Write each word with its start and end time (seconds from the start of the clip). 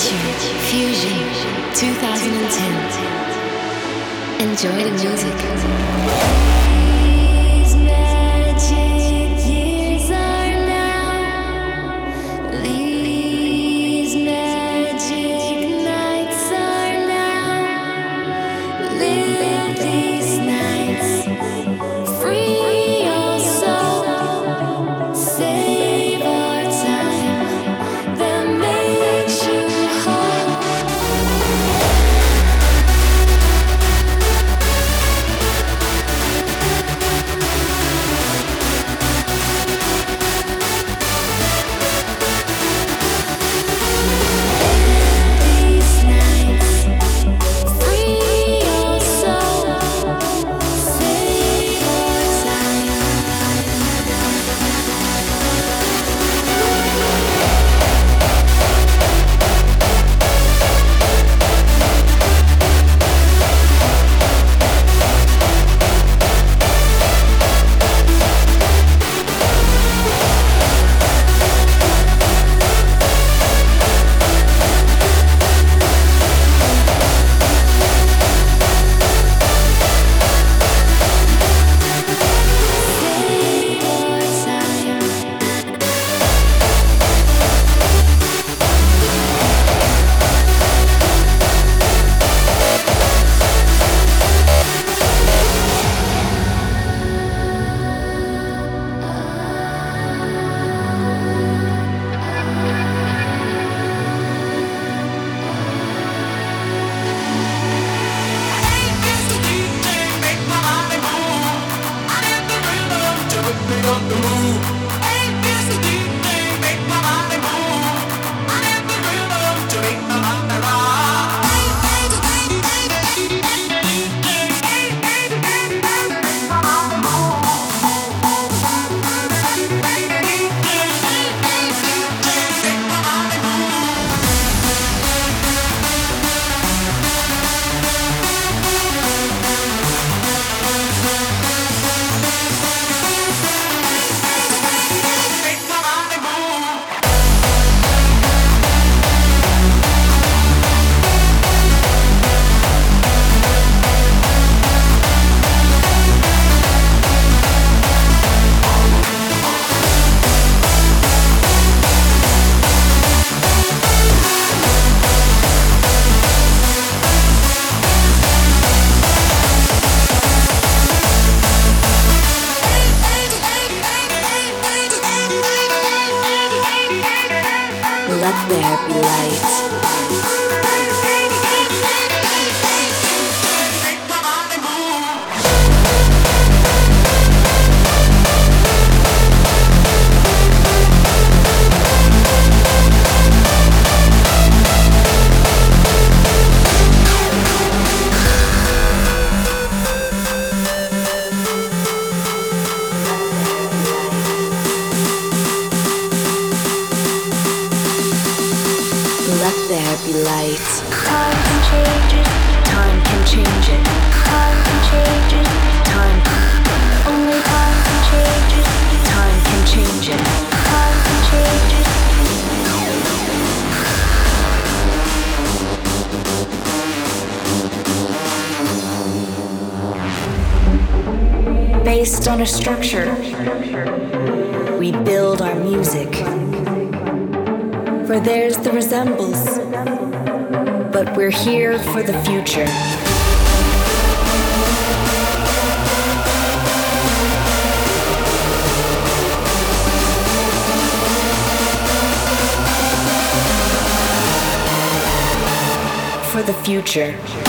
Fusion 0.00 1.20
2010. 1.74 4.40
Enjoy 4.40 4.82
the 4.82 4.92
music. 4.92 6.49
For 256.90 257.39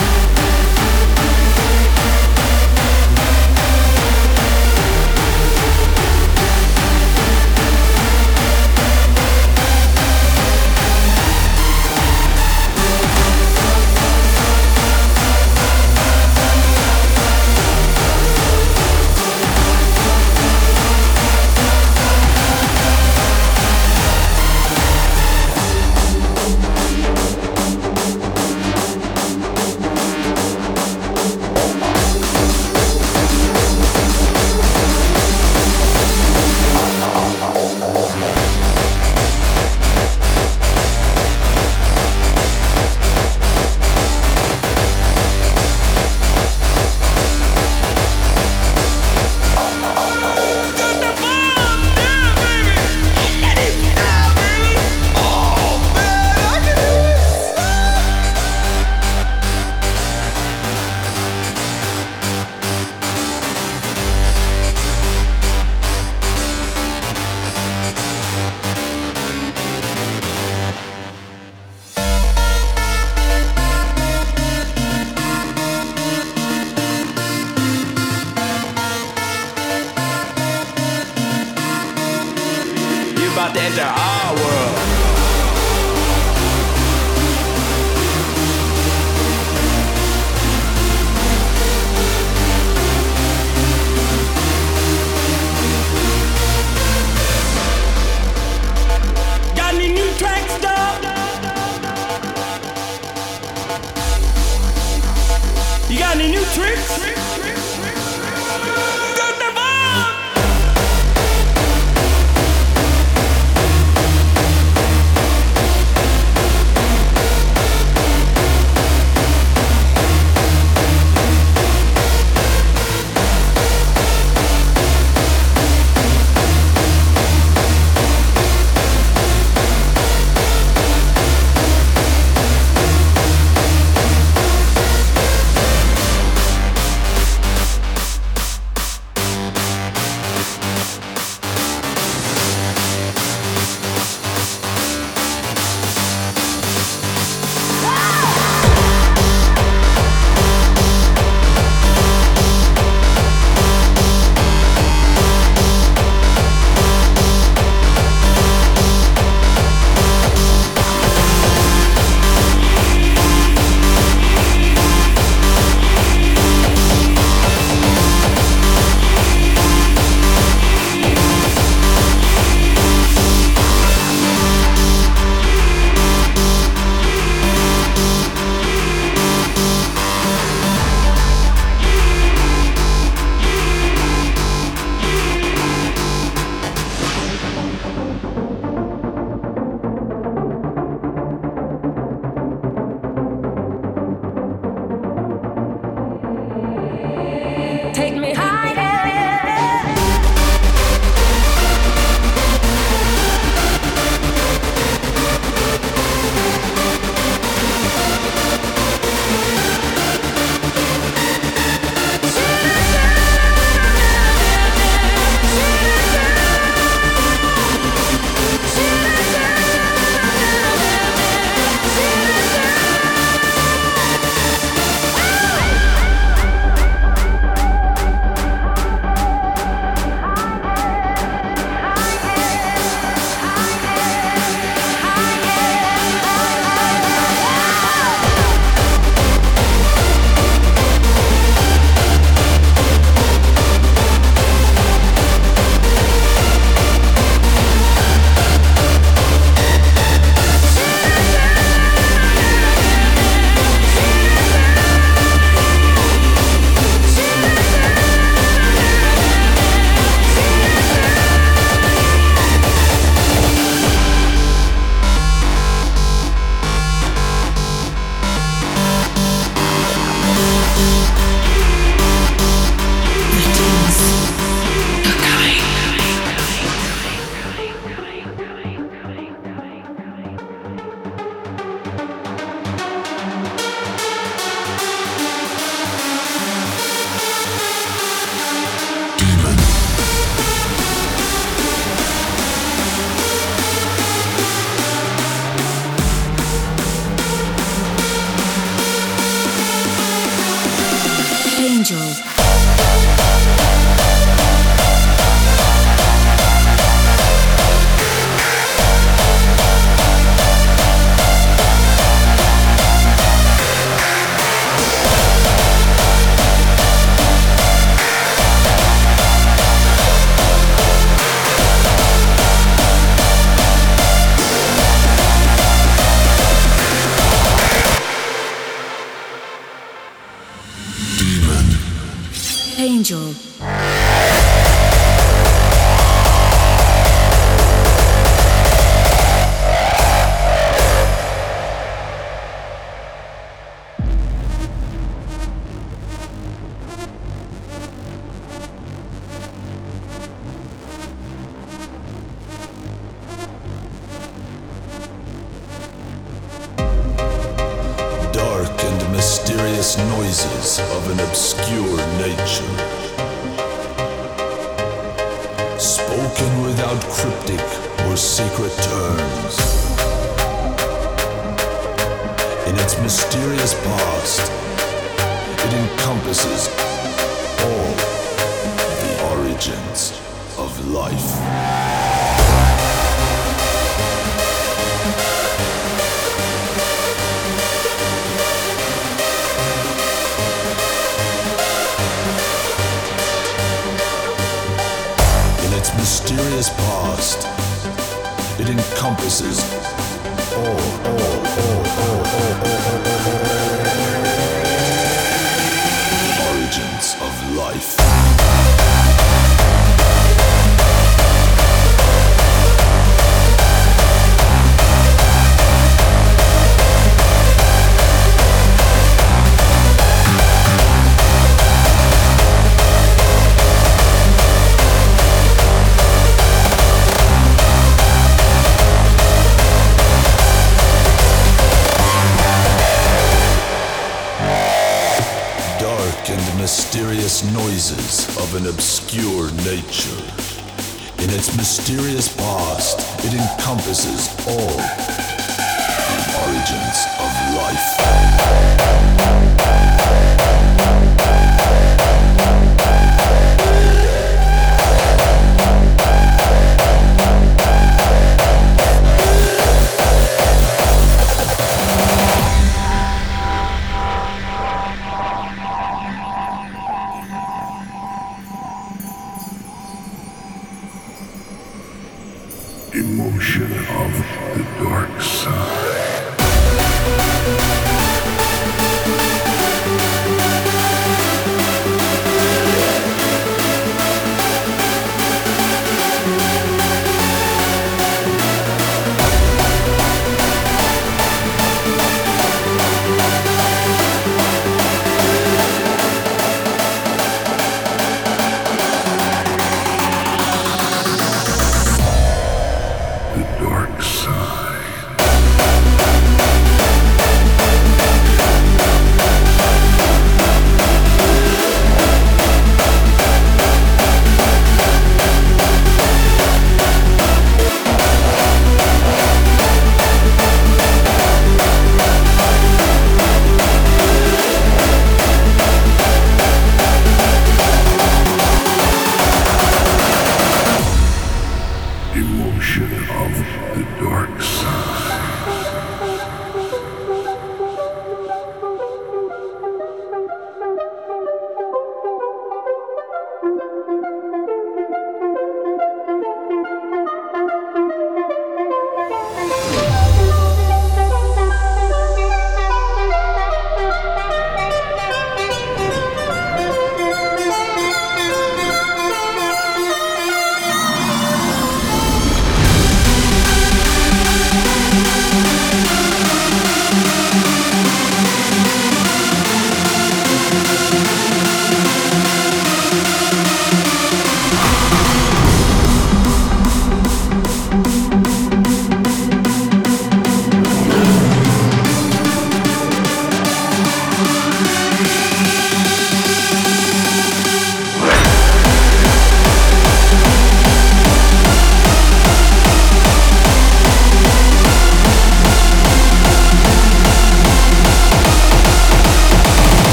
of 270.82 270.88
life. 270.90 271.21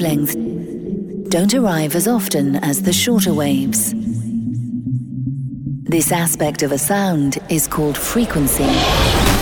wavelength 0.00 1.30
don't 1.30 1.54
arrive 1.54 1.94
as 1.94 2.08
often 2.08 2.56
as 2.56 2.82
the 2.82 2.92
shorter 2.92 3.32
waves. 3.32 3.94
This 5.84 6.12
aspect 6.12 6.62
of 6.62 6.72
a 6.72 6.78
sound 6.78 7.38
is 7.48 7.68
called 7.68 7.96
frequency. 7.96 9.39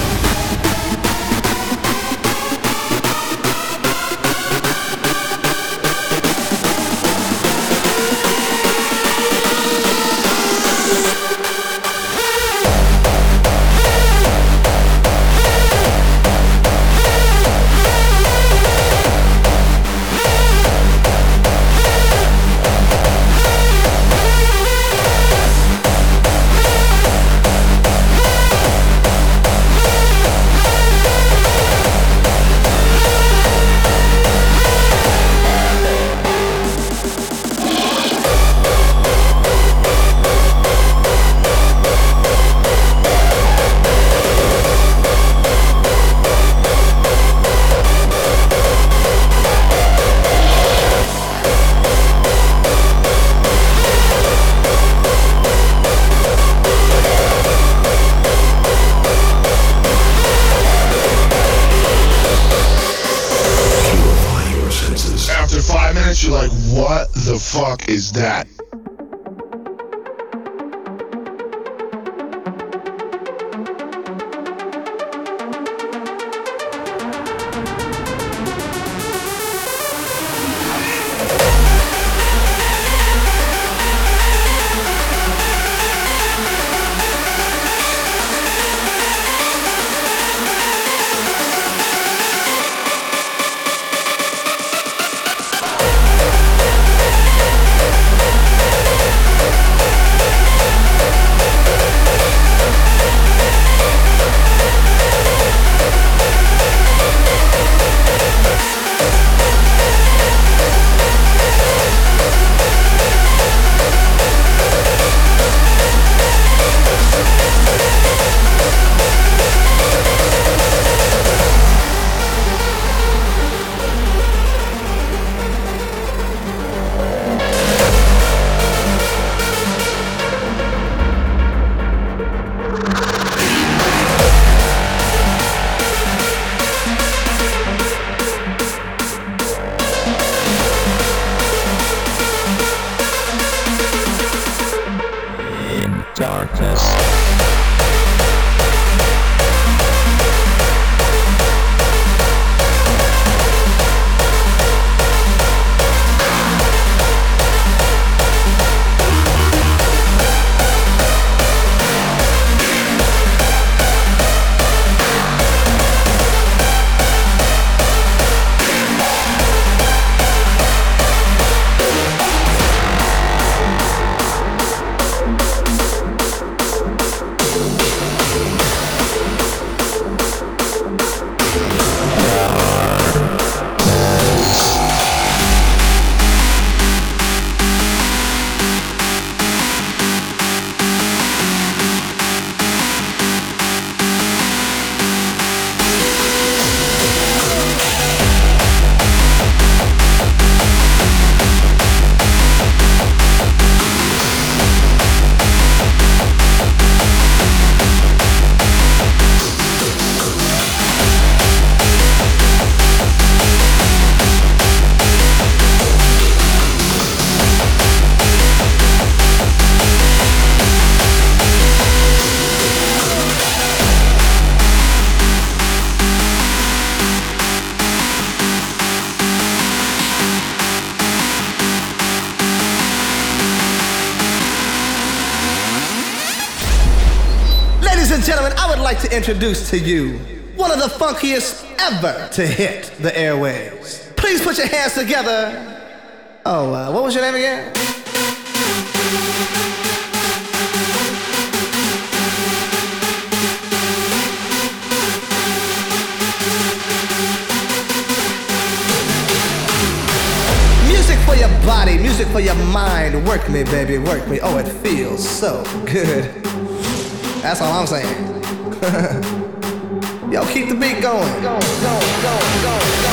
Introduce 239.19 239.69
to 239.69 239.77
you 239.77 240.17
one 240.55 240.71
of 240.71 240.79
the 240.79 240.87
funkiest 240.87 241.69
ever 241.81 242.29
to 242.33 242.47
hit 242.47 242.85
the 243.01 243.11
airwaves. 243.11 244.15
Please 244.15 244.41
put 244.41 244.57
your 244.57 244.69
hands 244.69 244.95
together. 244.95 245.83
Oh, 246.47 246.73
uh, 246.73 246.93
what 246.93 247.03
was 247.03 247.17
your 247.17 247.25
name 247.25 247.35
again? 247.35 247.73
Music 260.87 261.19
for 261.27 261.35
your 261.35 261.49
body, 261.67 261.99
music 261.99 262.29
for 262.29 262.39
your 262.39 262.55
mind. 262.67 263.27
Work 263.27 263.51
me, 263.51 263.65
baby, 263.65 263.99
work 263.99 264.29
me. 264.29 264.39
Oh, 264.41 264.59
it 264.59 264.69
feels 264.69 265.29
so 265.29 265.65
good. 265.87 266.33
That's 267.43 267.61
all 267.61 267.73
I'm 267.73 267.87
saying. 267.89 268.28
Yo, 270.31 270.45
keep 270.47 270.69
the 270.69 270.75
beat 270.75 271.03
going. 271.03 271.43
Going, 271.43 271.43
going, 271.43 272.23
going, 272.23 273.08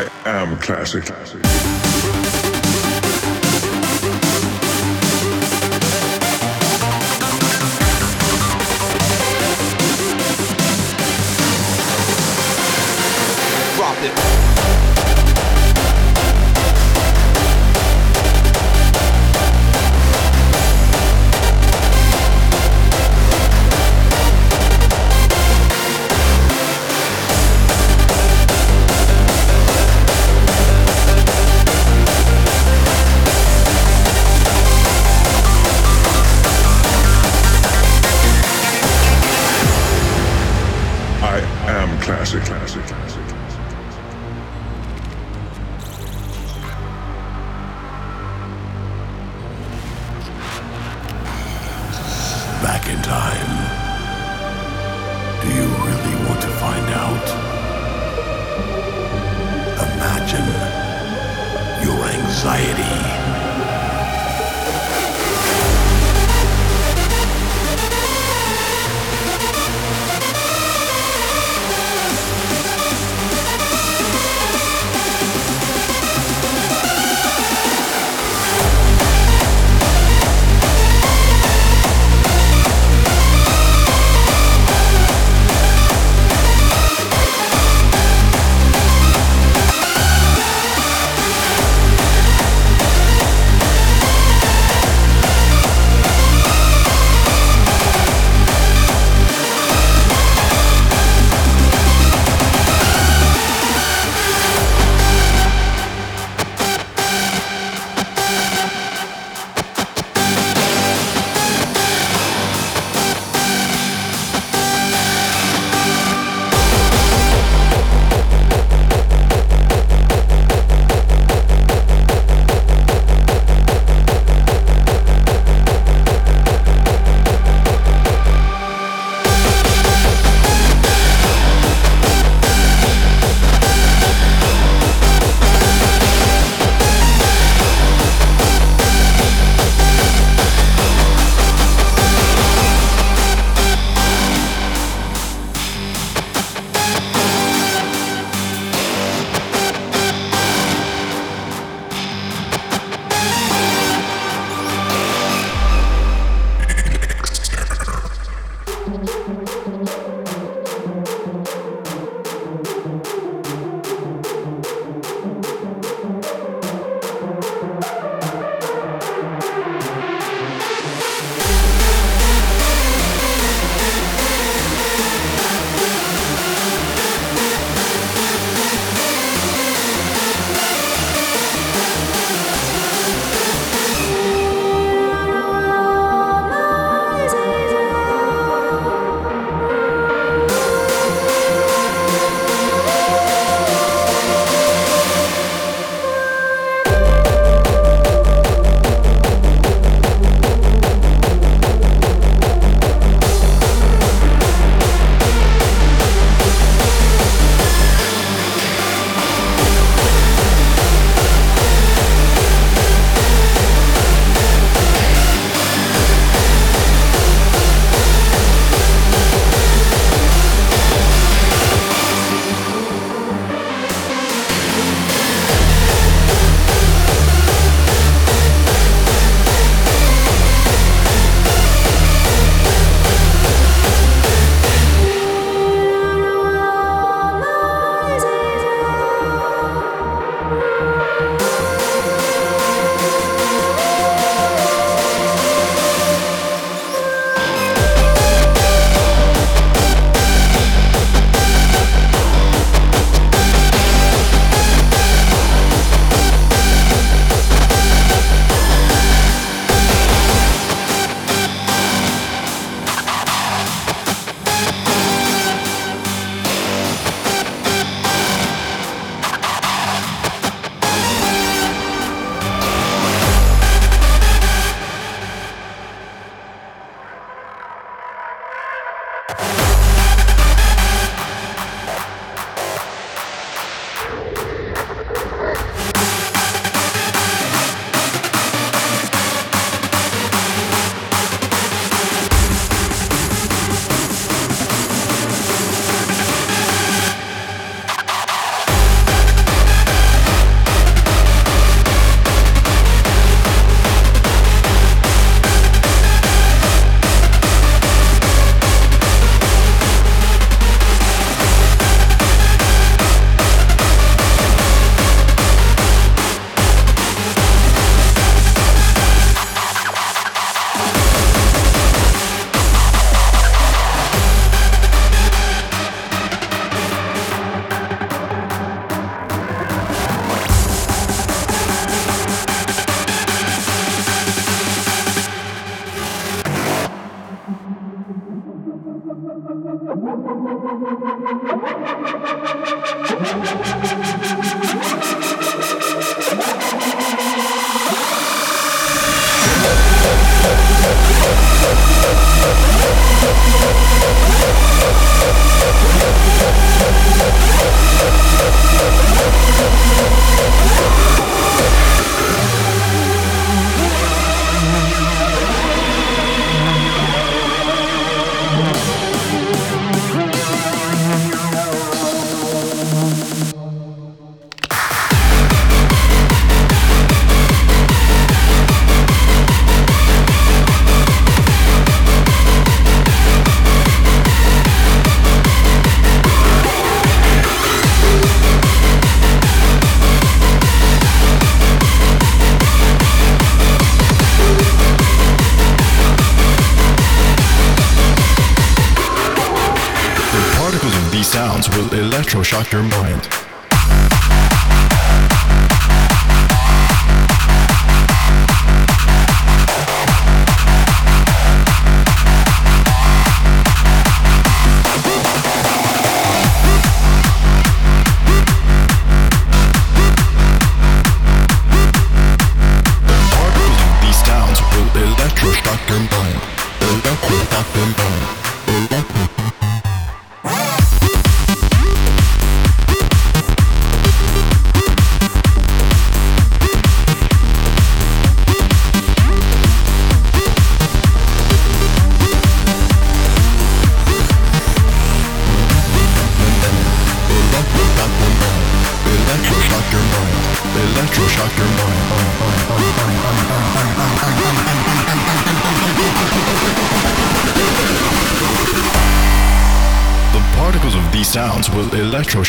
I 0.00 0.10
am 0.24 0.56
classic. 0.58 1.04
Drop 1.04 2.19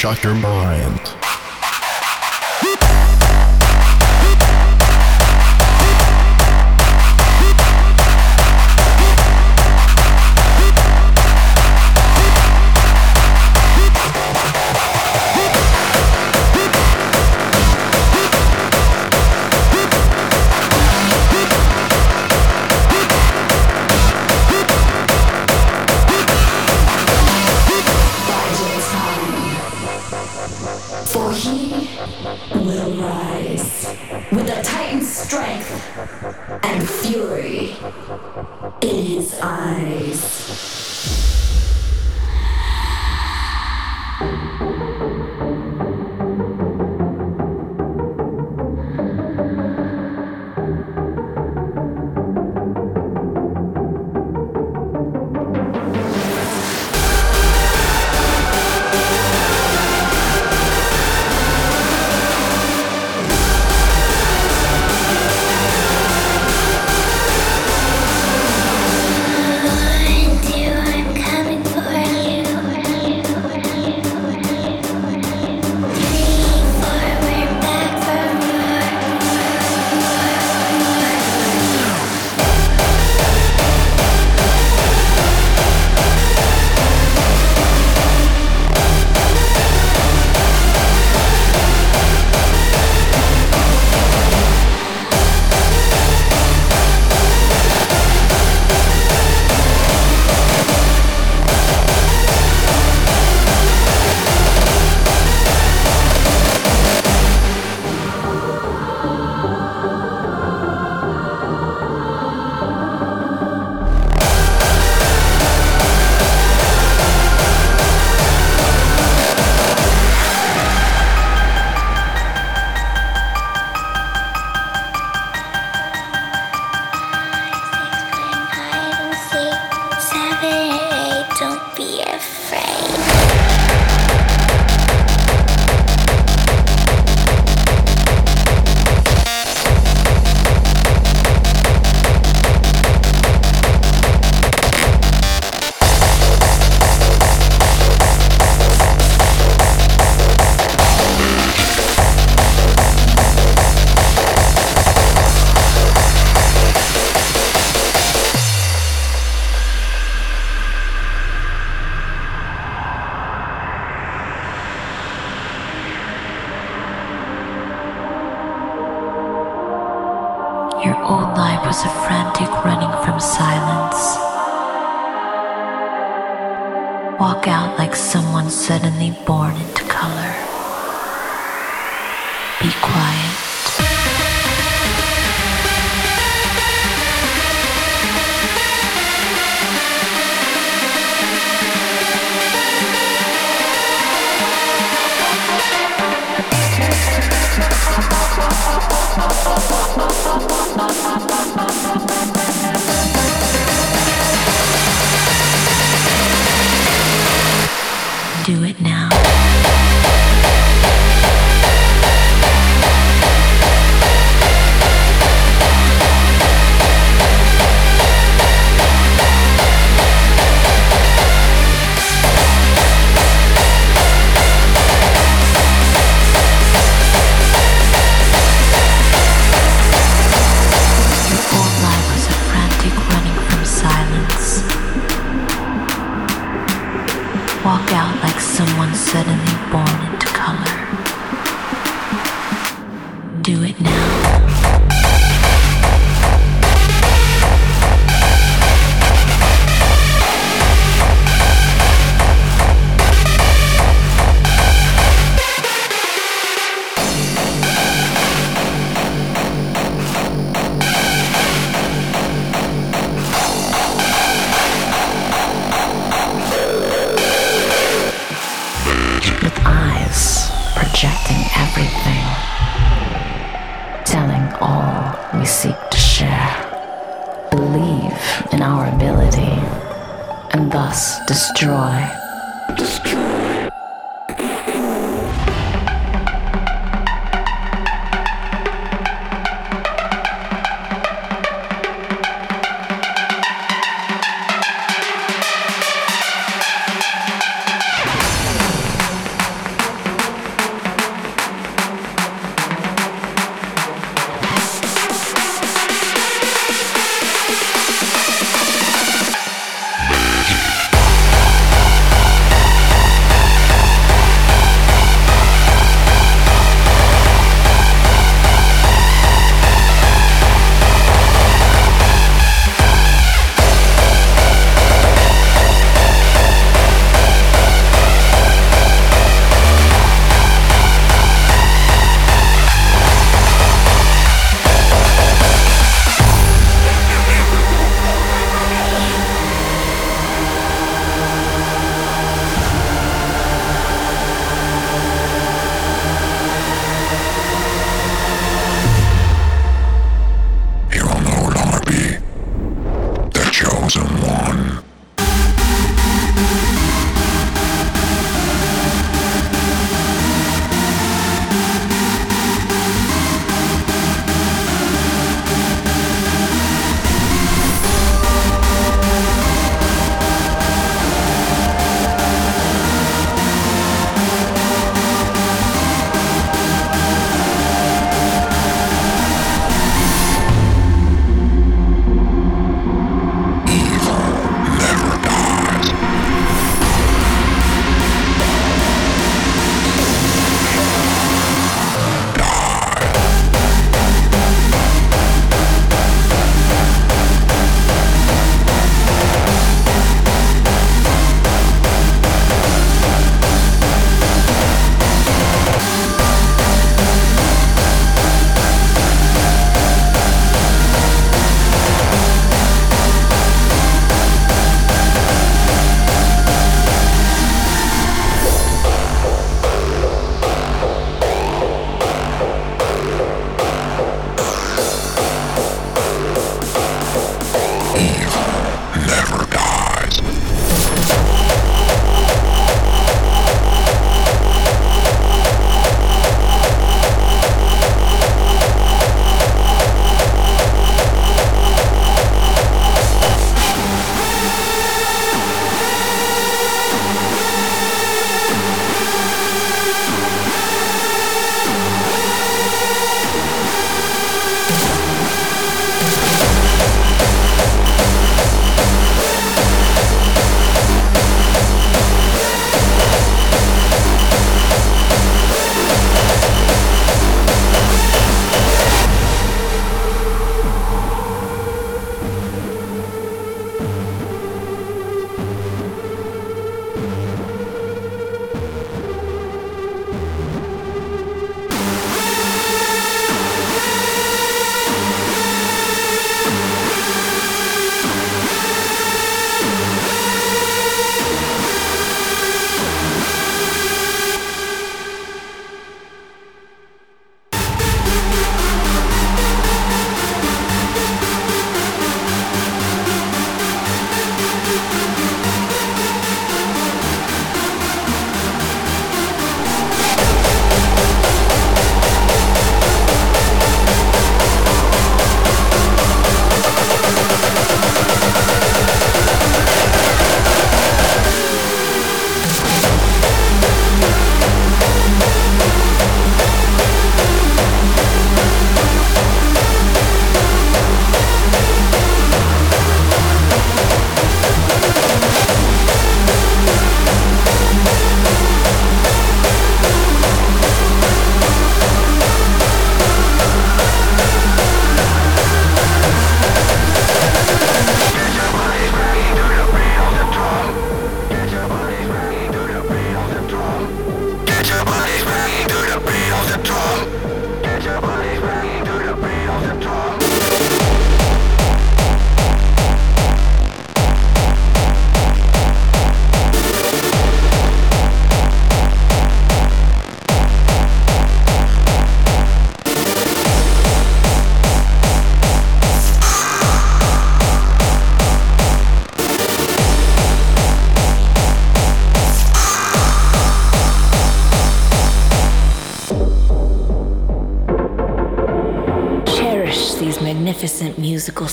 electroshock 0.02 0.24
your 0.24 0.34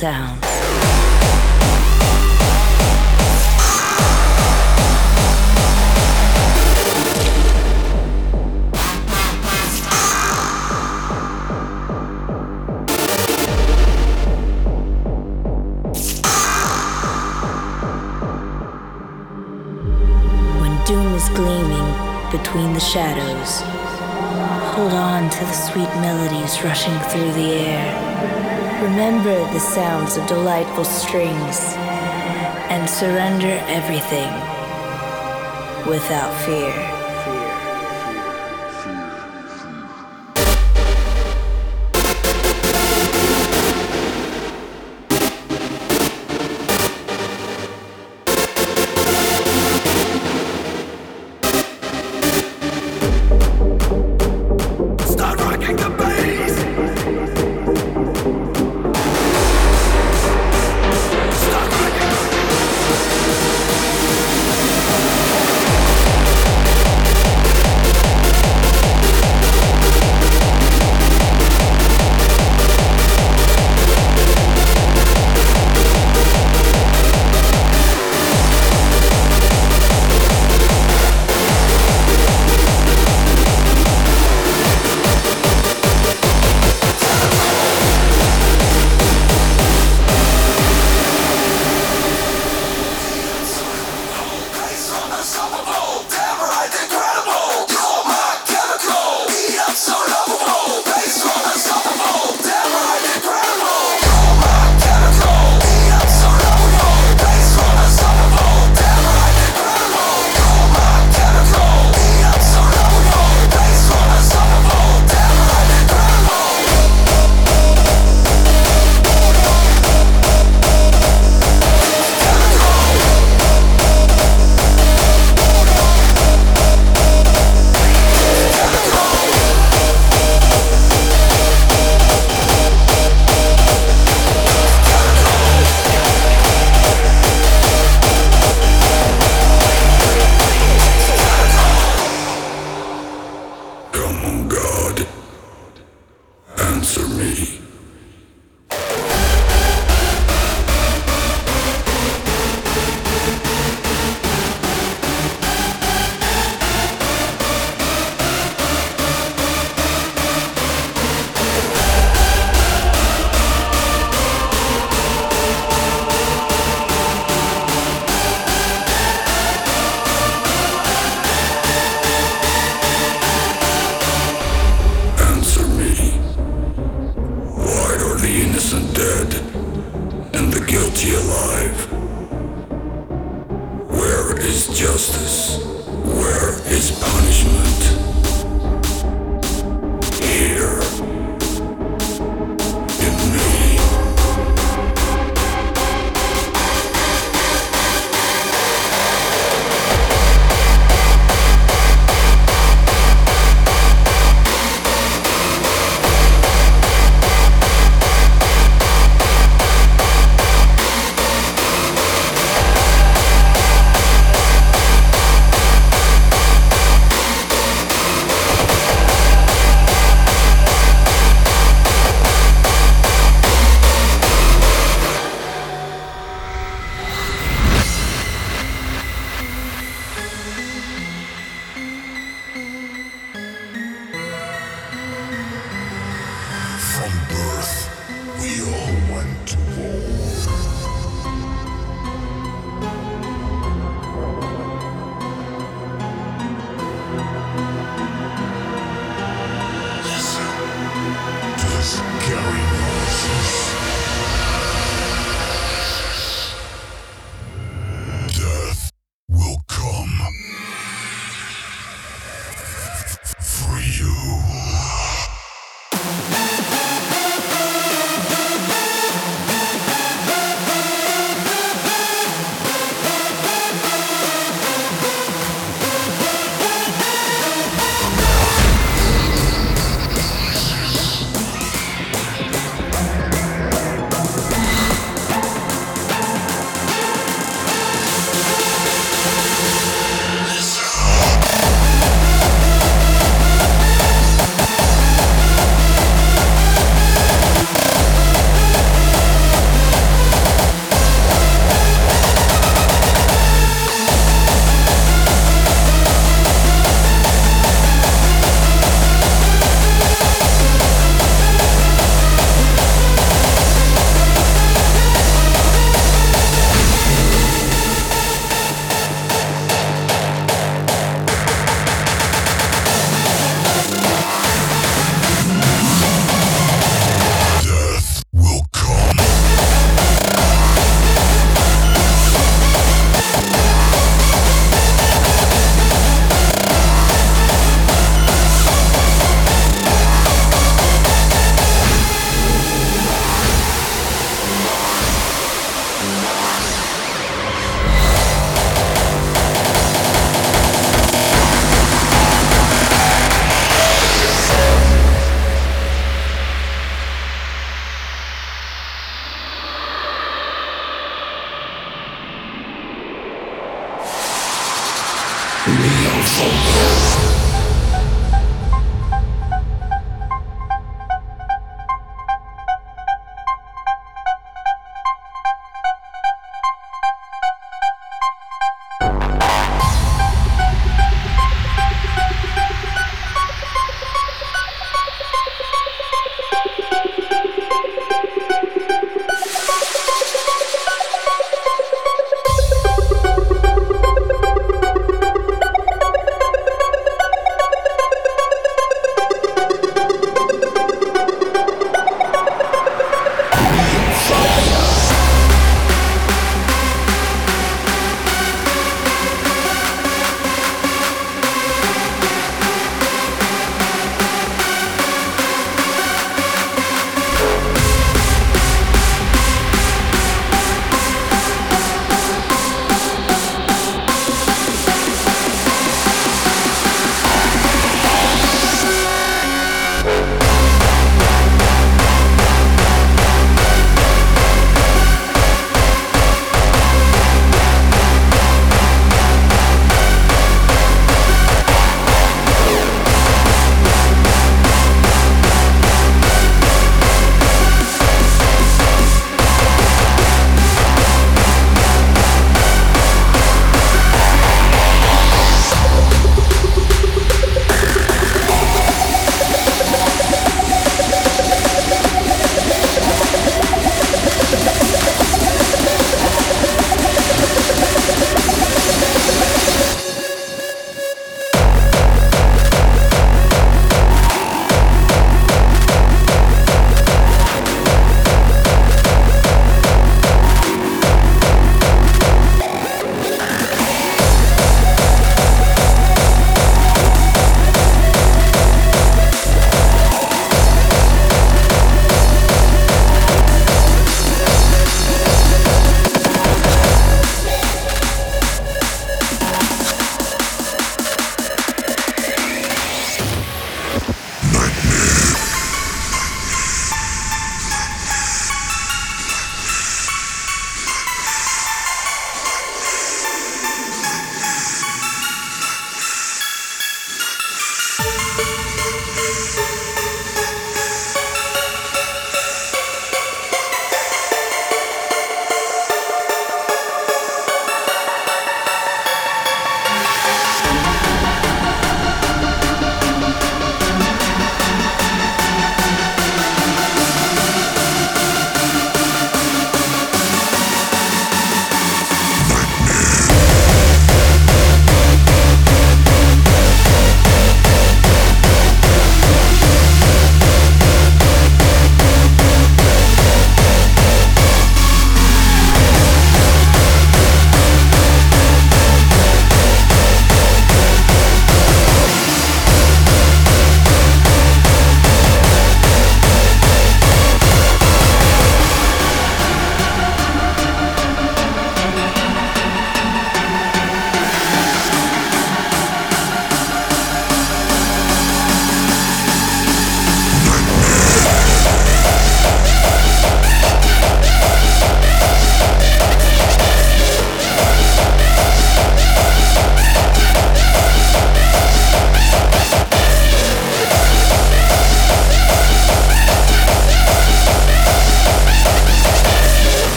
sound. 0.00 0.42
When 20.56 20.82
doom 20.86 21.12
is 21.14 21.28
gleaming 21.28 21.92
between 22.32 22.72
the 22.72 22.80
shadows, 22.80 23.60
hold 24.74 24.92
on 24.94 25.28
to 25.28 25.40
the 25.40 25.52
sweet 25.52 25.92
melodies 26.00 26.64
rushing 26.64 26.98
through 27.10 27.32
the 27.34 27.52
air. 27.52 28.59
Remember 28.82 29.38
the 29.52 29.60
sounds 29.60 30.16
of 30.16 30.26
delightful 30.26 30.84
strings 30.84 31.74
and 32.70 32.88
surrender 32.88 33.62
everything 33.68 34.32
without 35.86 36.32
fear. 36.46 36.99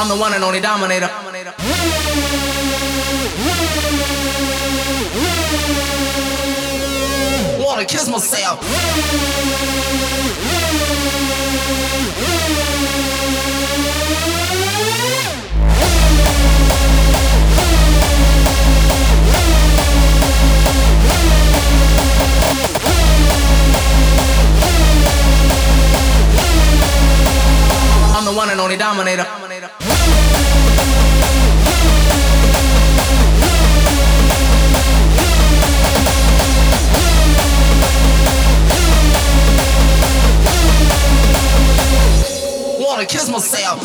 I'm 0.00 0.06
the 0.06 0.14
one 0.14 0.32
and 0.32 0.44
only 0.44 0.60
dominator. 0.60 1.10
Wanna 7.58 7.84
kiss 7.84 8.08
myself. 8.08 8.60
I'm 28.14 28.24
the 28.24 28.32
one 28.32 28.50
and 28.50 28.60
only 28.60 28.76
dominator. 28.76 29.47
Wanna 42.98 43.06
kiss 43.06 43.28
myself. 43.28 43.78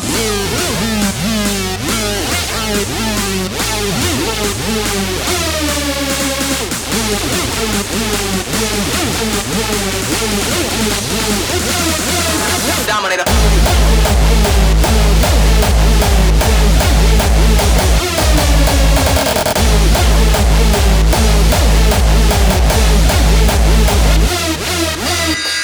Dominator. 12.88 13.24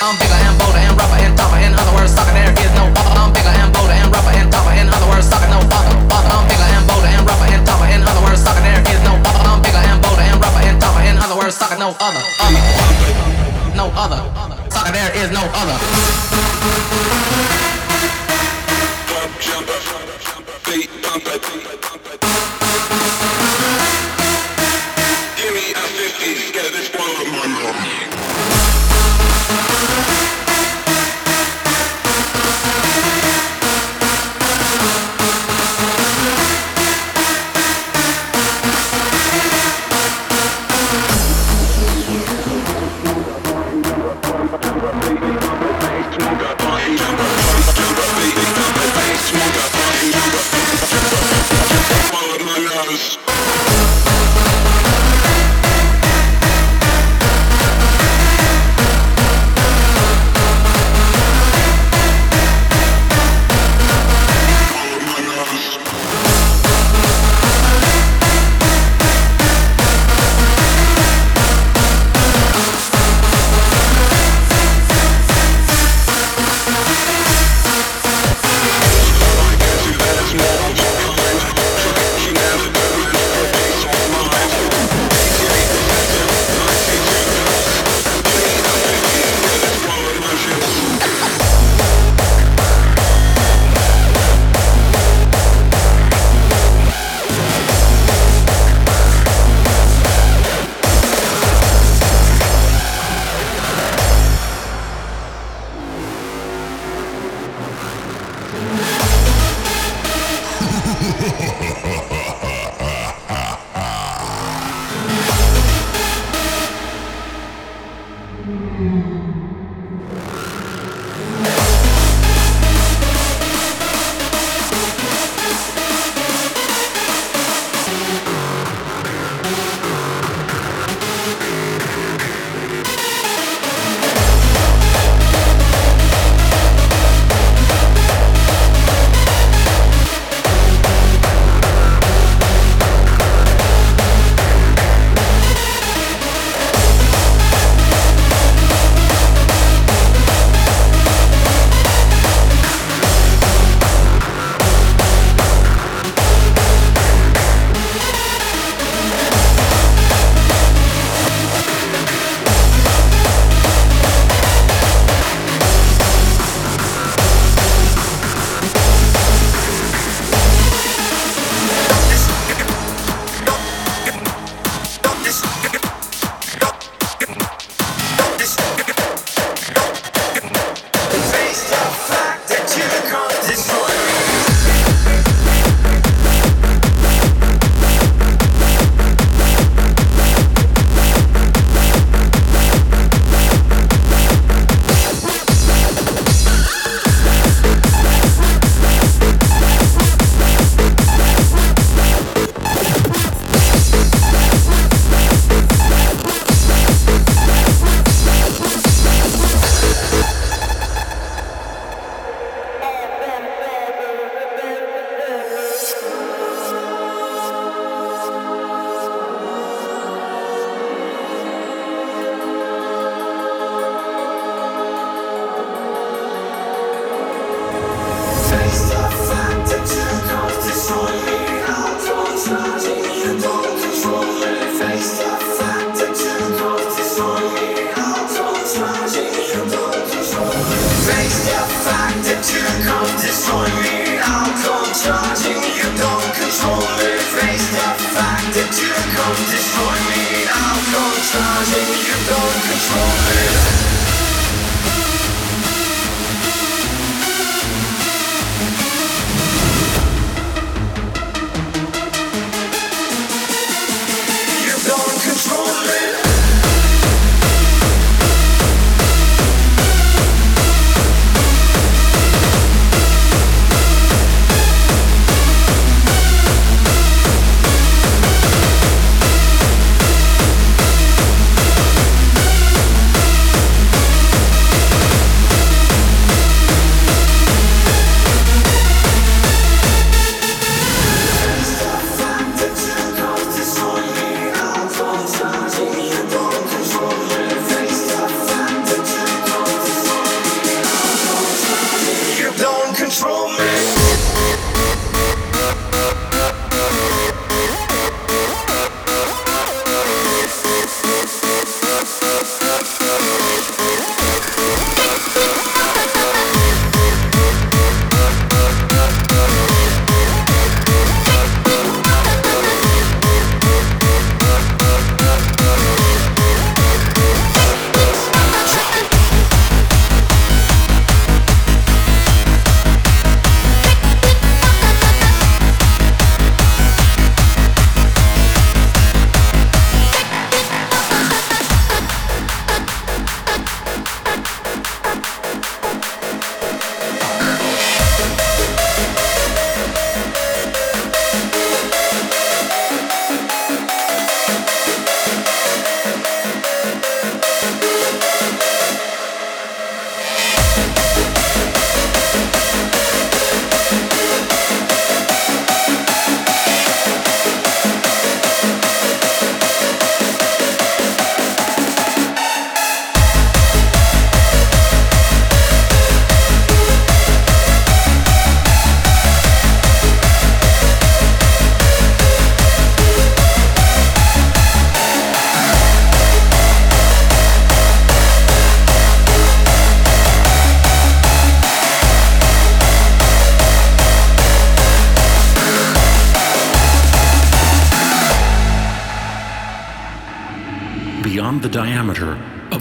I'm 0.01 0.17
bigger 0.17 0.33
and 0.33 0.57
bolder 0.57 0.81
and 0.81 0.97
rougher 0.97 1.21
and 1.21 1.37
tougher. 1.37 1.61
In 1.61 1.77
other 1.77 1.93
words, 1.93 2.17
sucker, 2.17 2.33
there 2.33 2.49
is 2.49 2.73
no 2.73 2.89
other. 2.89 3.21
I'm 3.21 3.33
bigger 3.37 3.53
and 3.53 3.69
bolder 3.69 3.93
and 3.93 4.09
rougher 4.09 4.33
and 4.33 4.49
tougher. 4.49 4.73
In 4.73 4.89
other 4.89 5.05
words, 5.13 5.29
sucker, 5.29 5.45
no 5.53 5.61
other. 5.61 5.93
other. 6.09 6.33
I'm 6.33 6.49
bigger 6.49 6.69
and 6.73 6.85
bolder 6.89 7.13
and 7.13 7.25
rougher 7.29 7.49
and 7.53 7.61
tougher. 7.69 7.85
In 7.93 8.01
other 8.01 8.23
words, 8.25 8.41
sucker, 8.41 8.65
there 8.65 8.81
is 8.81 9.01
no 9.05 9.13
other. 9.21 9.45
I'm 9.45 9.61
bigger 9.61 9.77
and 9.77 10.01
bolder 10.01 10.25
and 10.25 10.41
rougher 10.41 10.65
and 10.65 10.81
tougher. 10.81 11.05
In 11.05 11.21
other 11.21 11.37
words, 11.37 11.53
sucker, 11.53 11.77
no 11.77 11.93
other. 12.01 12.25
other. 12.41 12.65
No 13.77 13.93
other. 13.93 14.21
Sucker, 14.73 14.93
there 14.97 15.13
is 15.21 15.29
no 15.37 15.45
other. 15.53 15.77
Give 20.65 21.80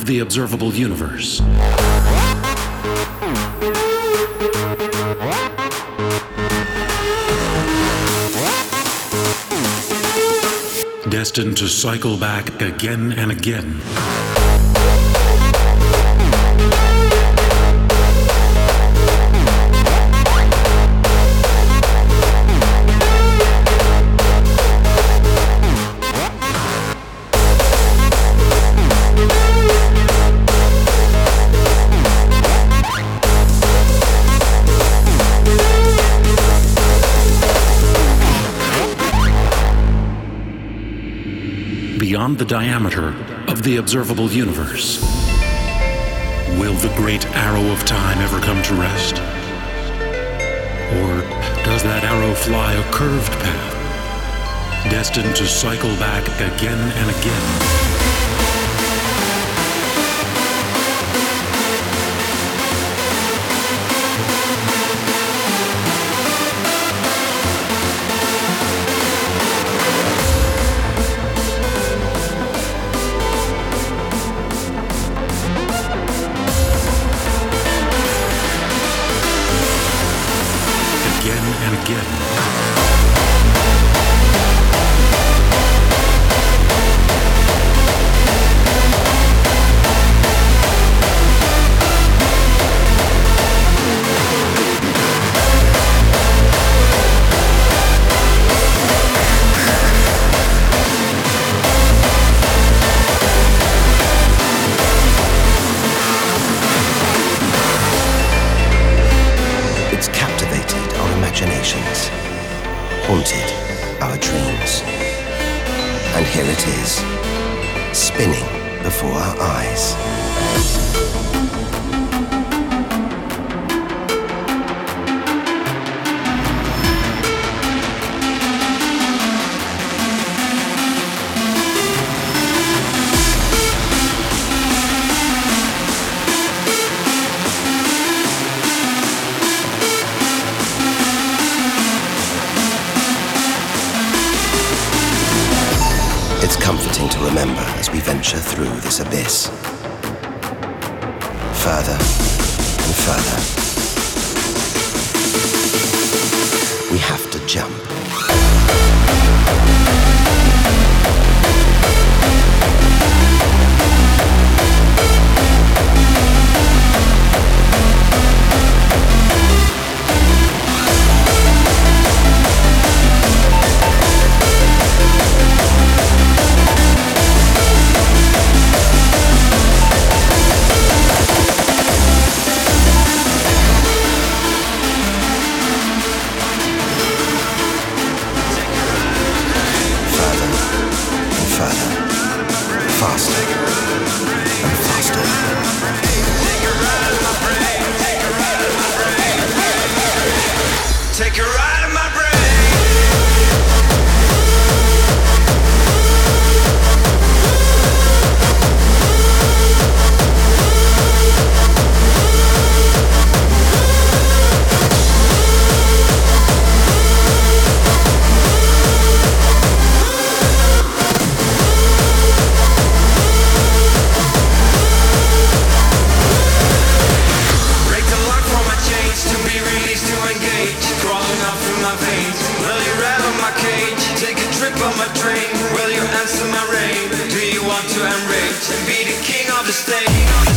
the 0.10 0.20
observable 0.22 0.74
universe. 0.74 1.38
Destined 11.10 11.58
to 11.58 11.68
cycle 11.68 12.18
back 12.18 12.60
again 12.60 13.12
and 13.12 13.32
again. 13.32 14.39
Diameter 42.50 43.10
of 43.48 43.62
the 43.62 43.76
observable 43.78 44.28
universe. 44.32 45.00
Will 46.58 46.74
the 46.74 46.92
great 46.98 47.24
arrow 47.36 47.62
of 47.72 47.86
time 47.86 48.18
ever 48.18 48.40
come 48.40 48.60
to 48.64 48.74
rest? 48.74 49.18
Or 50.98 51.22
does 51.64 51.84
that 51.84 52.04
arrow 52.04 52.34
fly 52.34 52.74
a 52.74 52.92
curved 52.92 53.32
path, 53.34 54.90
destined 54.90 55.36
to 55.36 55.46
cycle 55.46 55.96
back 55.98 56.24
again 56.40 56.80
and 56.80 57.10
again? 57.20 58.29
To 238.00 238.06
enrage 238.06 238.70
and 238.72 238.88
be 238.88 239.04
the 239.04 239.18
king 239.24 239.46
of 239.60 239.66
the 239.66 239.74
stage? 239.74 240.49